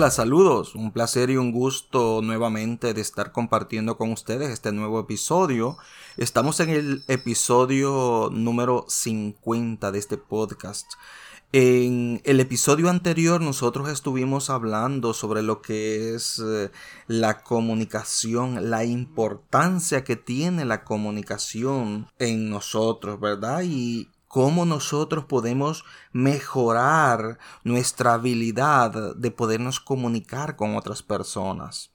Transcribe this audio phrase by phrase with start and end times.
[0.00, 0.74] Hola, saludos.
[0.76, 5.76] Un placer y un gusto nuevamente de estar compartiendo con ustedes este nuevo episodio.
[6.16, 10.90] Estamos en el episodio número 50 de este podcast.
[11.52, 16.70] En el episodio anterior nosotros estuvimos hablando sobre lo que es eh,
[17.06, 23.64] la comunicación, la importancia que tiene la comunicación en nosotros, ¿verdad?
[23.64, 31.90] Y cómo nosotros podemos mejorar nuestra habilidad de podernos comunicar con otras personas.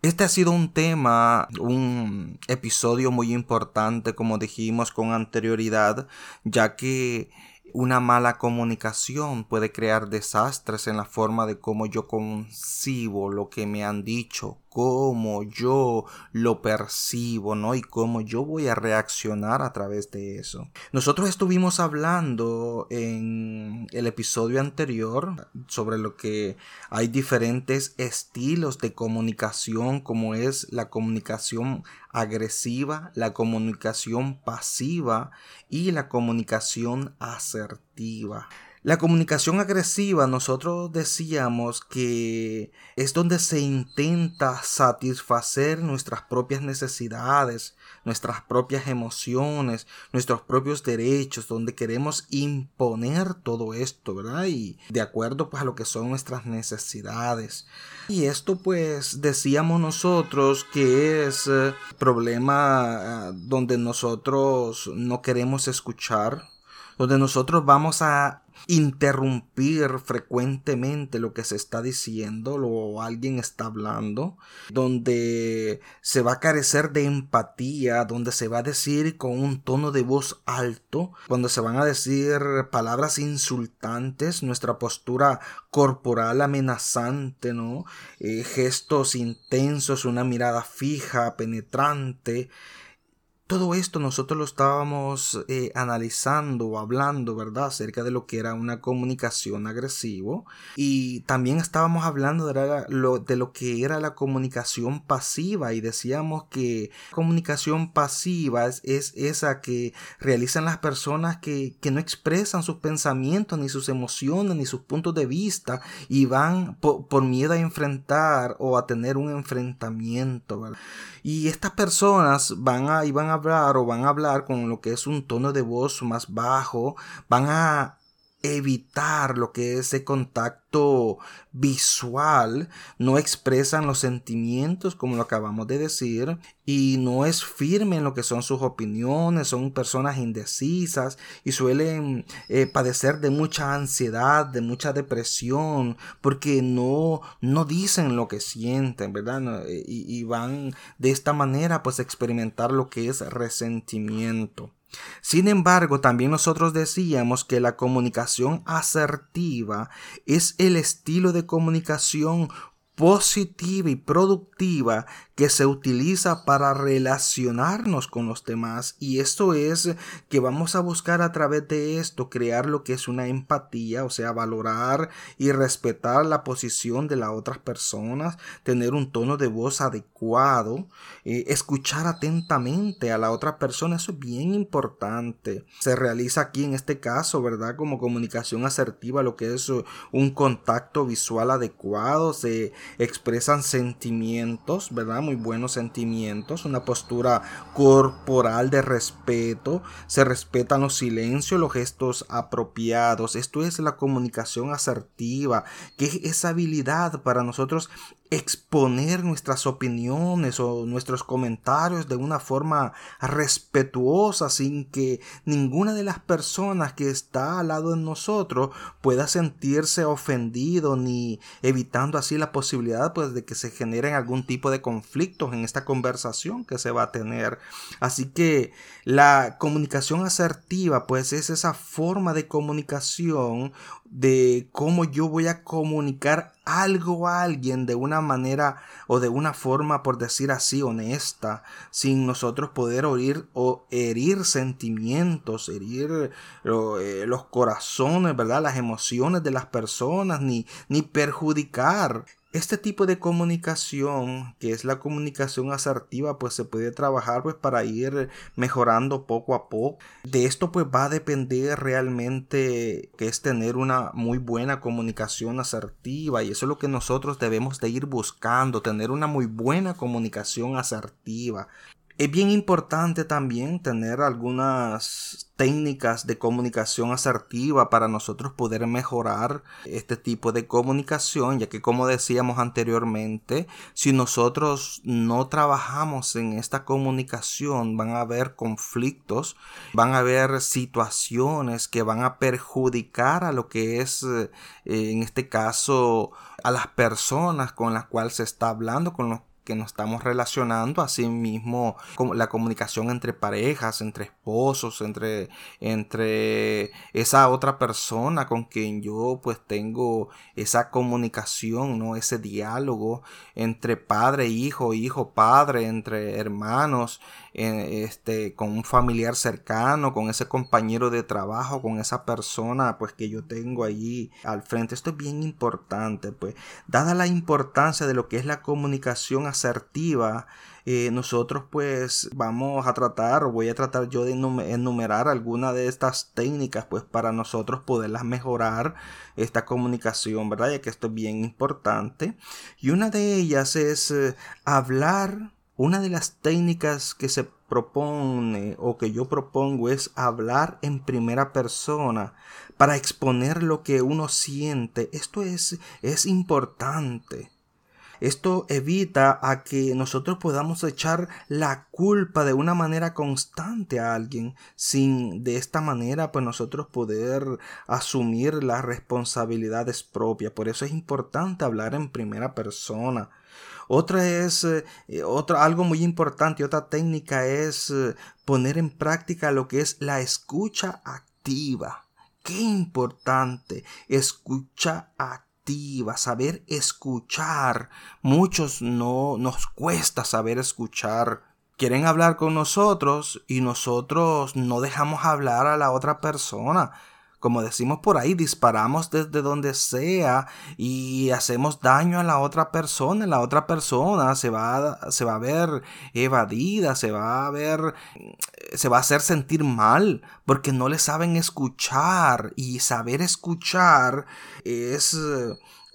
[0.00, 6.06] Este ha sido un tema, un episodio muy importante, como dijimos con anterioridad,
[6.44, 7.30] ya que
[7.76, 13.66] una mala comunicación puede crear desastres en la forma de cómo yo concibo lo que
[13.66, 17.74] me han dicho, cómo yo lo percibo, ¿no?
[17.74, 20.70] Y cómo yo voy a reaccionar a través de eso.
[20.92, 23.45] Nosotros estuvimos hablando en
[23.92, 26.56] el episodio anterior sobre lo que
[26.90, 35.30] hay diferentes estilos de comunicación, como es la comunicación agresiva, la comunicación pasiva
[35.68, 38.48] y la comunicación asertiva.
[38.86, 48.42] La comunicación agresiva, nosotros decíamos que es donde se intenta satisfacer nuestras propias necesidades, nuestras
[48.42, 54.44] propias emociones, nuestros propios derechos, donde queremos imponer todo esto, ¿verdad?
[54.46, 57.66] Y de acuerdo pues a lo que son nuestras necesidades.
[58.06, 66.48] Y esto pues decíamos nosotros que es eh, problema eh, donde nosotros no queremos escuchar,
[66.98, 74.36] donde nosotros vamos a interrumpir frecuentemente lo que se está diciendo o alguien está hablando,
[74.70, 79.92] donde se va a carecer de empatía, donde se va a decir con un tono
[79.92, 82.40] de voz alto, cuando se van a decir
[82.70, 85.40] palabras insultantes, nuestra postura
[85.70, 87.84] corporal amenazante, ¿no?
[88.18, 92.48] Eh, gestos intensos, una mirada fija, penetrante,
[93.46, 97.66] todo esto nosotros lo estábamos eh, analizando hablando, ¿verdad?
[97.66, 100.46] Acerca de lo que era una comunicación agresivo.
[100.74, 105.74] Y también estábamos hablando de lo, de lo que era la comunicación pasiva.
[105.74, 108.82] Y decíamos que comunicación pasiva es,
[109.14, 114.80] esa que realizan las personas que, no expresan sus pensamientos, ni sus emociones, ni sus
[114.80, 115.80] puntos de vista.
[116.08, 120.78] Y van por, por miedo a enfrentar o a tener un enfrentamiento, ¿verdad?
[121.22, 124.80] Y estas personas van a, y van a hablar o van a hablar con lo
[124.80, 126.96] que es un tono de voz más bajo,
[127.28, 127.98] van a
[128.54, 131.18] evitar lo que es ese contacto
[131.52, 132.68] visual,
[132.98, 138.12] no expresan los sentimientos como lo acabamos de decir y no es firme en lo
[138.14, 144.60] que son sus opiniones, son personas indecisas y suelen eh, padecer de mucha ansiedad, de
[144.60, 149.64] mucha depresión, porque no, no dicen lo que sienten, ¿verdad?
[149.68, 154.72] Y, y van de esta manera pues a experimentar lo que es resentimiento.
[155.20, 159.90] Sin embargo, también nosotros decíamos que la comunicación asertiva
[160.26, 162.48] es el estilo de comunicación
[162.96, 169.94] positiva y productiva que se utiliza para relacionarnos con los demás y esto es
[170.30, 174.10] que vamos a buscar a través de esto crear lo que es una empatía, o
[174.10, 179.82] sea, valorar y respetar la posición de las otras personas, tener un tono de voz
[179.82, 180.88] adecuado,
[181.24, 185.66] eh, escuchar atentamente a la otra persona, eso es bien importante.
[185.80, 187.76] Se realiza aquí en este caso, ¿verdad?
[187.76, 189.70] Como comunicación asertiva, lo que es
[190.12, 195.20] un contacto visual adecuado, se expresan sentimientos, ¿verdad?
[195.20, 197.42] Muy buenos sentimientos, una postura
[197.74, 203.36] corporal de respeto, se respetan los silencios, los gestos apropiados.
[203.36, 205.64] Esto es la comunicación asertiva,
[205.96, 207.90] que es esa habilidad para nosotros
[208.30, 216.18] exponer nuestras opiniones o nuestros comentarios de una forma respetuosa sin que ninguna de las
[216.18, 218.70] personas que está al lado de nosotros
[219.00, 224.70] pueda sentirse ofendido ni evitando así la posibilidad pues de que se generen algún tipo
[224.70, 227.58] de conflictos en esta conversación que se va a tener.
[228.00, 228.72] Así que
[229.04, 233.72] la comunicación asertiva pues es esa forma de comunicación
[234.04, 239.54] de cómo yo voy a comunicar algo a alguien de una manera o de una
[239.54, 246.32] forma, por decir así, honesta, sin nosotros poder oír o herir sentimientos, herir
[246.64, 248.62] eh, los corazones, ¿verdad?
[248.62, 252.26] Las emociones de las personas, ni, ni perjudicar
[252.56, 257.84] este tipo de comunicación, que es la comunicación asertiva, pues se puede trabajar pues para
[257.84, 259.98] ir mejorando poco a poco.
[260.24, 266.42] De esto pues va a depender realmente que es tener una muy buena comunicación asertiva
[266.42, 270.76] y eso es lo que nosotros debemos de ir buscando, tener una muy buena comunicación
[270.76, 271.68] asertiva.
[272.18, 280.16] Es bien importante también tener algunas técnicas de comunicación asertiva para nosotros poder mejorar este
[280.16, 287.98] tipo de comunicación, ya que como decíamos anteriormente, si nosotros no trabajamos en esta comunicación,
[287.98, 289.58] van a haber conflictos,
[289.92, 294.50] van a haber situaciones que van a perjudicar a lo que es, eh,
[294.86, 296.30] en este caso,
[296.64, 301.02] a las personas con las cuales se está hablando, con los que nos estamos relacionando,
[301.02, 308.64] así mismo como la comunicación entre parejas, entre esposos, entre, entre esa otra persona con
[308.64, 312.16] quien yo pues tengo esa comunicación, ¿no?
[312.16, 313.22] Ese diálogo
[313.54, 317.20] entre padre, hijo, hijo, padre, entre hermanos,
[317.52, 323.28] este, con un familiar cercano, con ese compañero de trabajo, con esa persona pues que
[323.28, 324.94] yo tengo allí al frente.
[324.94, 326.54] Esto es bien importante, pues,
[326.86, 330.46] dada la importancia de lo que es la comunicación asertiva,
[330.84, 335.88] eh, nosotros pues vamos a tratar o voy a tratar yo de enumerar algunas de
[335.88, 338.94] estas técnicas pues para nosotros poderlas mejorar
[339.34, 340.70] esta comunicación, ¿verdad?
[340.70, 342.36] Ya que esto es bien importante.
[342.78, 348.96] Y una de ellas es eh, hablar una de las técnicas que se propone o
[348.96, 352.34] que yo propongo es hablar en primera persona
[352.76, 355.10] para exponer lo que uno siente.
[355.12, 357.50] Esto es, es importante.
[358.20, 364.54] Esto evita a que nosotros podamos echar la culpa de una manera constante a alguien
[364.74, 367.44] sin de esta manera pues nosotros poder
[367.86, 370.52] asumir las responsabilidades propias.
[370.52, 373.30] Por eso es importante hablar en primera persona.
[373.88, 374.84] Otra es, eh,
[375.24, 378.14] otra, algo muy importante, otra técnica es eh,
[378.44, 382.04] poner en práctica lo que es la escucha activa.
[382.42, 385.45] Qué importante, escucha activa,
[386.16, 387.90] saber escuchar.
[388.22, 391.42] Muchos no nos cuesta saber escuchar.
[391.76, 396.92] Quieren hablar con nosotros y nosotros no dejamos hablar a la otra persona
[397.38, 403.26] como decimos por ahí, disparamos desde donde sea y hacemos daño a la otra persona.
[403.26, 405.82] La otra persona se va, se va a ver
[406.14, 407.94] evadida, se va a ver,
[408.74, 414.26] se va a hacer sentir mal porque no le saben escuchar y saber escuchar
[414.64, 415.16] es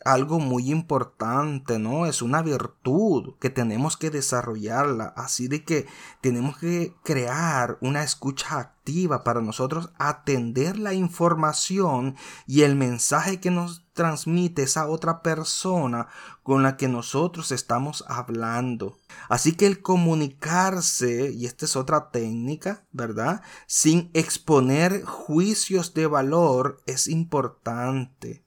[0.06, 2.06] algo muy importante, ¿no?
[2.06, 5.14] Es una virtud que tenemos que desarrollarla.
[5.16, 5.86] Así de que
[6.22, 12.16] tenemos que crear una escucha activa para nosotros atender la información
[12.48, 16.08] y el mensaje que nos transmite esa otra persona
[16.44, 18.98] con la que nosotros estamos hablando.
[19.30, 23.42] Así que el comunicarse, y esta es otra técnica, ¿verdad?
[23.68, 28.44] Sin exponer juicios de valor es importante.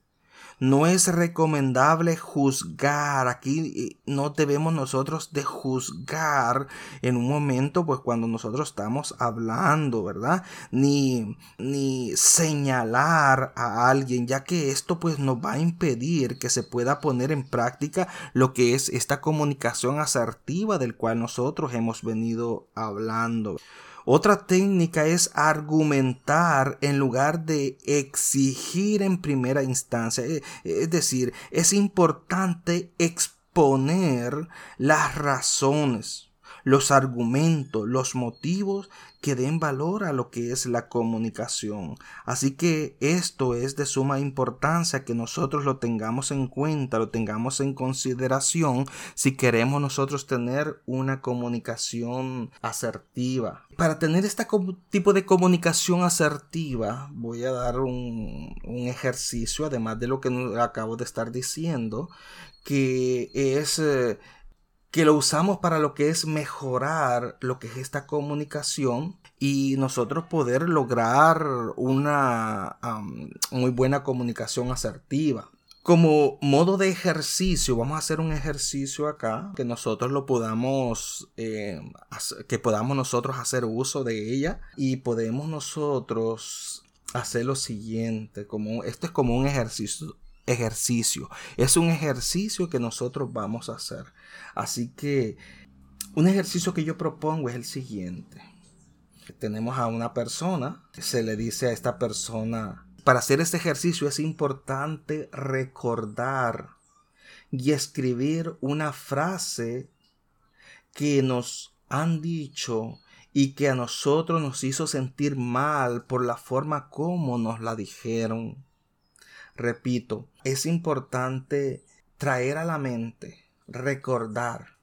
[0.59, 3.27] No es recomendable juzgar.
[3.27, 6.67] Aquí eh, no debemos nosotros de juzgar
[7.01, 10.43] en un momento, pues cuando nosotros estamos hablando, ¿verdad?
[10.71, 16.63] Ni, ni señalar a alguien, ya que esto pues nos va a impedir que se
[16.63, 22.67] pueda poner en práctica lo que es esta comunicación asertiva del cual nosotros hemos venido
[22.75, 23.57] hablando.
[24.05, 30.23] Otra técnica es argumentar en lugar de exigir en primera instancia.
[30.23, 34.47] Eh, es decir, es importante exponer
[34.77, 36.34] las razones
[36.65, 38.89] los argumentos, los motivos
[39.21, 41.95] que den valor a lo que es la comunicación.
[42.25, 47.59] Así que esto es de suma importancia que nosotros lo tengamos en cuenta, lo tengamos
[47.59, 53.65] en consideración si queremos nosotros tener una comunicación asertiva.
[53.77, 54.45] Para tener este
[54.89, 60.29] tipo de comunicación asertiva, voy a dar un, ejercicio, además de lo que
[60.59, 62.09] acabo de estar diciendo,
[62.63, 64.19] que es eh,
[64.95, 70.27] que lo usamos para lo que es mejorar lo que es esta comunicación y nosotros
[70.29, 72.77] poder lograr una
[73.51, 75.51] muy buena comunicación asertiva.
[75.83, 81.81] Como modo de ejercicio, vamos a hacer un ejercicio acá que nosotros lo podamos, eh,
[82.47, 89.07] que podamos nosotros hacer uso de ella y podemos nosotros hacer lo siguiente, como esto
[89.07, 91.29] es como un ejercicio ejercicio.
[91.57, 94.05] Es un ejercicio que nosotros vamos a hacer.
[94.53, 95.37] Así que
[96.13, 98.41] un ejercicio que yo propongo es el siguiente.
[99.39, 104.19] Tenemos a una persona, se le dice a esta persona, para hacer este ejercicio es
[104.19, 106.69] importante recordar
[107.51, 109.89] y escribir una frase
[110.93, 112.99] que nos han dicho
[113.33, 118.64] y que a nosotros nos hizo sentir mal por la forma como nos la dijeron.
[119.55, 121.83] Repito, es importante
[122.17, 124.77] traer a la mente, recordar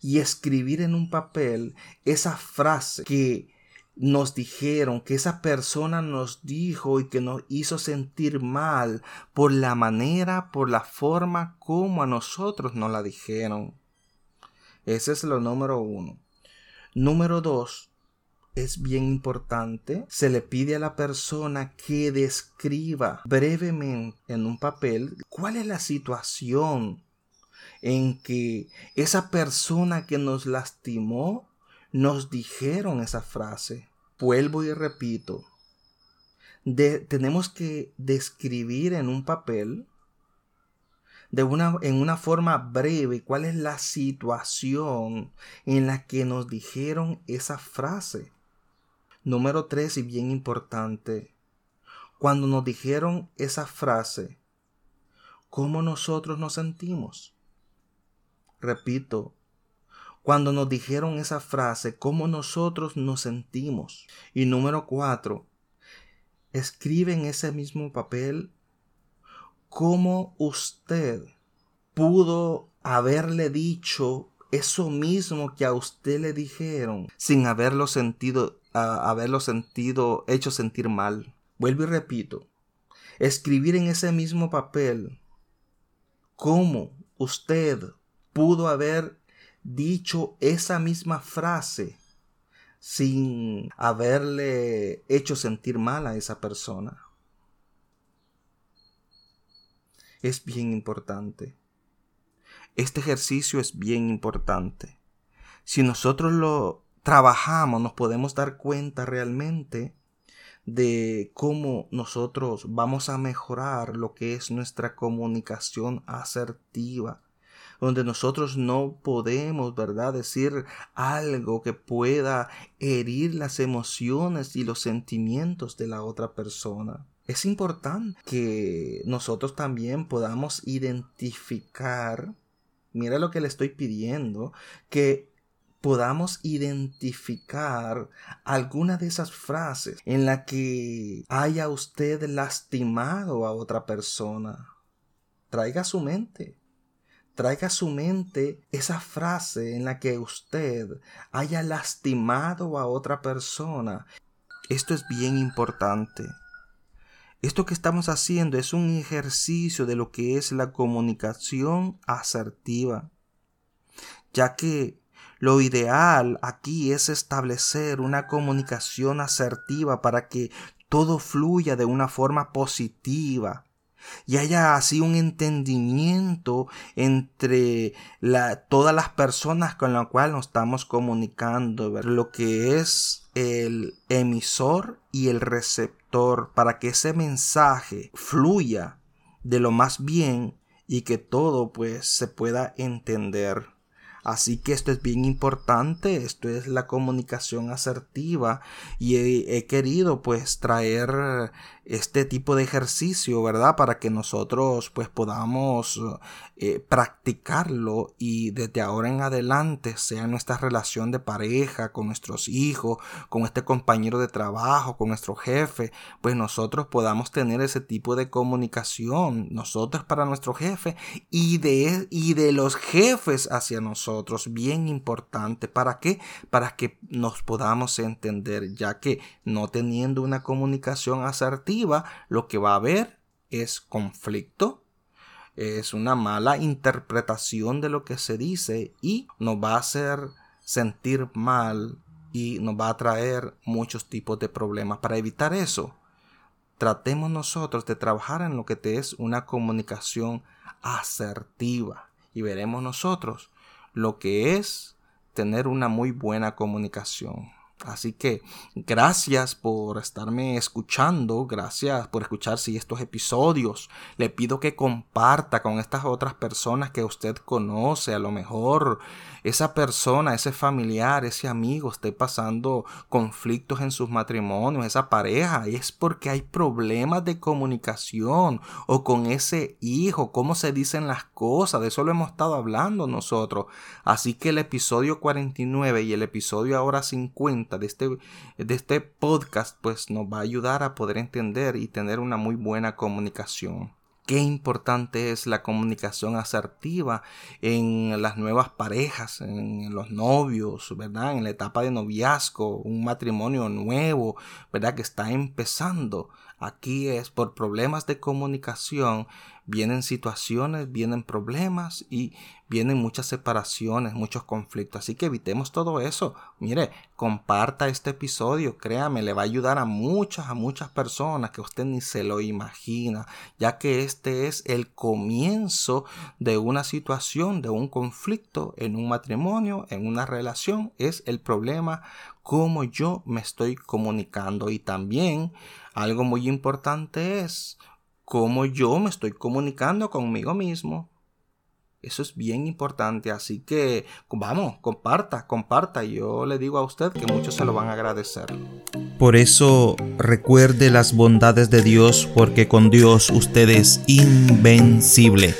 [0.00, 1.74] y escribir en un papel
[2.04, 3.48] esa frase que
[3.94, 9.74] nos dijeron, que esa persona nos dijo y que nos hizo sentir mal por la
[9.74, 13.74] manera, por la forma como a nosotros nos la dijeron.
[14.84, 16.18] Ese es lo número uno.
[16.94, 17.90] Número dos,
[18.56, 25.16] es bien importante, se le pide a la persona que describa brevemente en un papel
[25.28, 27.04] cuál es la situación
[27.82, 31.48] en que esa persona que nos lastimó
[31.92, 33.88] nos dijeron esa frase.
[34.18, 35.44] Vuelvo y repito,
[36.64, 39.86] tenemos que describir en un papel
[41.30, 45.32] de una, en una forma breve cuál es la situación
[45.66, 48.32] en la que nos dijeron esa frase.
[49.26, 51.34] Número tres y bien importante,
[52.20, 54.38] cuando nos dijeron esa frase,
[55.50, 57.34] ¿cómo nosotros nos sentimos?
[58.60, 59.34] Repito,
[60.22, 64.06] cuando nos dijeron esa frase, ¿cómo nosotros nos sentimos?
[64.32, 65.48] Y número cuatro,
[66.52, 68.52] escribe en ese mismo papel
[69.68, 71.24] cómo usted
[71.94, 80.24] pudo haberle dicho eso mismo que a usted le dijeron sin haberlo sentido haberlo sentido,
[80.28, 81.34] hecho sentir mal.
[81.58, 82.46] Vuelvo y repito,
[83.18, 85.18] escribir en ese mismo papel
[86.36, 87.82] cómo usted
[88.32, 89.18] pudo haber
[89.62, 91.98] dicho esa misma frase
[92.78, 97.02] sin haberle hecho sentir mal a esa persona.
[100.22, 101.56] Es bien importante.
[102.76, 104.98] Este ejercicio es bien importante.
[105.64, 109.94] Si nosotros lo trabajamos nos podemos dar cuenta realmente
[110.64, 117.22] de cómo nosotros vamos a mejorar lo que es nuestra comunicación asertiva
[117.80, 122.48] donde nosotros no podemos, ¿verdad?, decir algo que pueda
[122.80, 127.06] herir las emociones y los sentimientos de la otra persona.
[127.26, 132.34] Es importante que nosotros también podamos identificar,
[132.92, 134.52] mira lo que le estoy pidiendo,
[134.88, 135.35] que
[135.86, 138.08] podamos identificar
[138.42, 144.68] alguna de esas frases en la que haya usted lastimado a otra persona.
[145.48, 146.58] Traiga su mente.
[147.36, 150.88] Traiga su mente esa frase en la que usted
[151.30, 154.06] haya lastimado a otra persona.
[154.68, 156.24] Esto es bien importante.
[157.42, 163.08] Esto que estamos haciendo es un ejercicio de lo que es la comunicación asertiva,
[164.32, 165.05] ya que
[165.38, 170.50] lo ideal aquí es establecer una comunicación asertiva para que
[170.88, 173.66] todo fluya de una forma positiva
[174.24, 177.94] y haya así un entendimiento entre
[178.68, 185.28] todas las personas con las cuales nos estamos comunicando, lo que es el emisor y
[185.28, 188.98] el receptor, para que ese mensaje fluya
[189.42, 193.75] de lo más bien y que todo pues se pueda entender.
[194.26, 198.60] Así que esto es bien importante, esto es la comunicación asertiva
[198.98, 201.52] y he, querido pues traer
[201.84, 203.76] este tipo de ejercicio, ¿verdad?
[203.76, 206.00] Para que nosotros pues podamos
[206.56, 212.98] eh, practicarlo y desde ahora en adelante sea nuestra relación de pareja, con nuestros hijos,
[213.28, 218.28] con este compañero de trabajo, con nuestro jefe, pues nosotros podamos tener ese tipo de
[218.28, 220.96] comunicación, nosotros para nuestro jefe
[221.30, 224.15] y de, y de los jefes hacia nosotros,
[224.50, 225.68] bien importante.
[225.68, 226.20] ¿Para qué?
[226.50, 232.72] Para que nos podamos entender, ya que no teniendo una comunicación asertiva, lo que va
[232.72, 233.18] a haber
[233.50, 234.82] es conflicto,
[235.56, 240.28] es una mala interpretación de lo que se dice y nos va a hacer
[240.60, 241.98] sentir mal
[242.32, 244.98] y nos va a traer muchos tipos de problemas.
[244.98, 245.94] Para evitar eso,
[246.76, 250.42] tratemos nosotros de trabajar en lo que te es una comunicación
[250.82, 253.50] asertiva y veremos nosotros
[253.96, 254.94] lo que es
[255.32, 257.50] tener una muy buena comunicación.
[257.84, 258.40] Así que
[258.74, 263.90] gracias por estarme escuchando, gracias por escuchar si estos episodios.
[264.16, 269.00] Le pido que comparta con estas otras personas que usted conoce, a lo mejor
[269.44, 275.92] esa persona, ese familiar, ese amigo esté pasando conflictos en sus matrimonios, esa pareja, es
[275.92, 281.88] porque hay problemas de comunicación o con ese hijo, cómo se dicen las cosas, de
[281.88, 283.66] eso lo hemos estado hablando nosotros.
[284.02, 288.08] Así que el episodio 49 y el episodio ahora 50 de este,
[288.58, 292.54] de este podcast pues nos va a ayudar a poder entender y tener una muy
[292.54, 293.92] buena comunicación
[294.26, 297.22] qué importante es la comunicación asertiva
[297.62, 301.32] en las nuevas parejas, en los novios, ¿verdad?
[301.32, 304.36] En la etapa de noviazgo, un matrimonio nuevo,
[304.72, 304.94] ¿verdad?
[304.94, 306.28] Que está empezando.
[306.58, 309.26] Aquí es por problemas de comunicación,
[309.66, 312.32] vienen situaciones, vienen problemas y
[312.68, 315.00] vienen muchas separaciones, muchos conflictos.
[315.00, 316.34] Así que evitemos todo eso.
[316.58, 321.60] Mire, comparta este episodio, créame, le va a ayudar a muchas, a muchas personas que
[321.60, 323.26] usted ni se lo imagina,
[323.58, 326.04] ya que este es el comienzo
[326.38, 332.02] de una situación, de un conflicto en un matrimonio, en una relación, es el problema
[332.42, 335.52] cómo yo me estoy comunicando y también
[335.96, 337.78] algo muy importante es
[338.24, 341.08] cómo yo me estoy comunicando conmigo mismo.
[342.02, 346.04] Eso es bien importante, así que vamos, comparta, comparta.
[346.04, 348.54] Yo le digo a usted que muchos se lo van a agradecer.
[349.18, 355.54] Por eso recuerde las bondades de Dios, porque con Dios usted es invencible.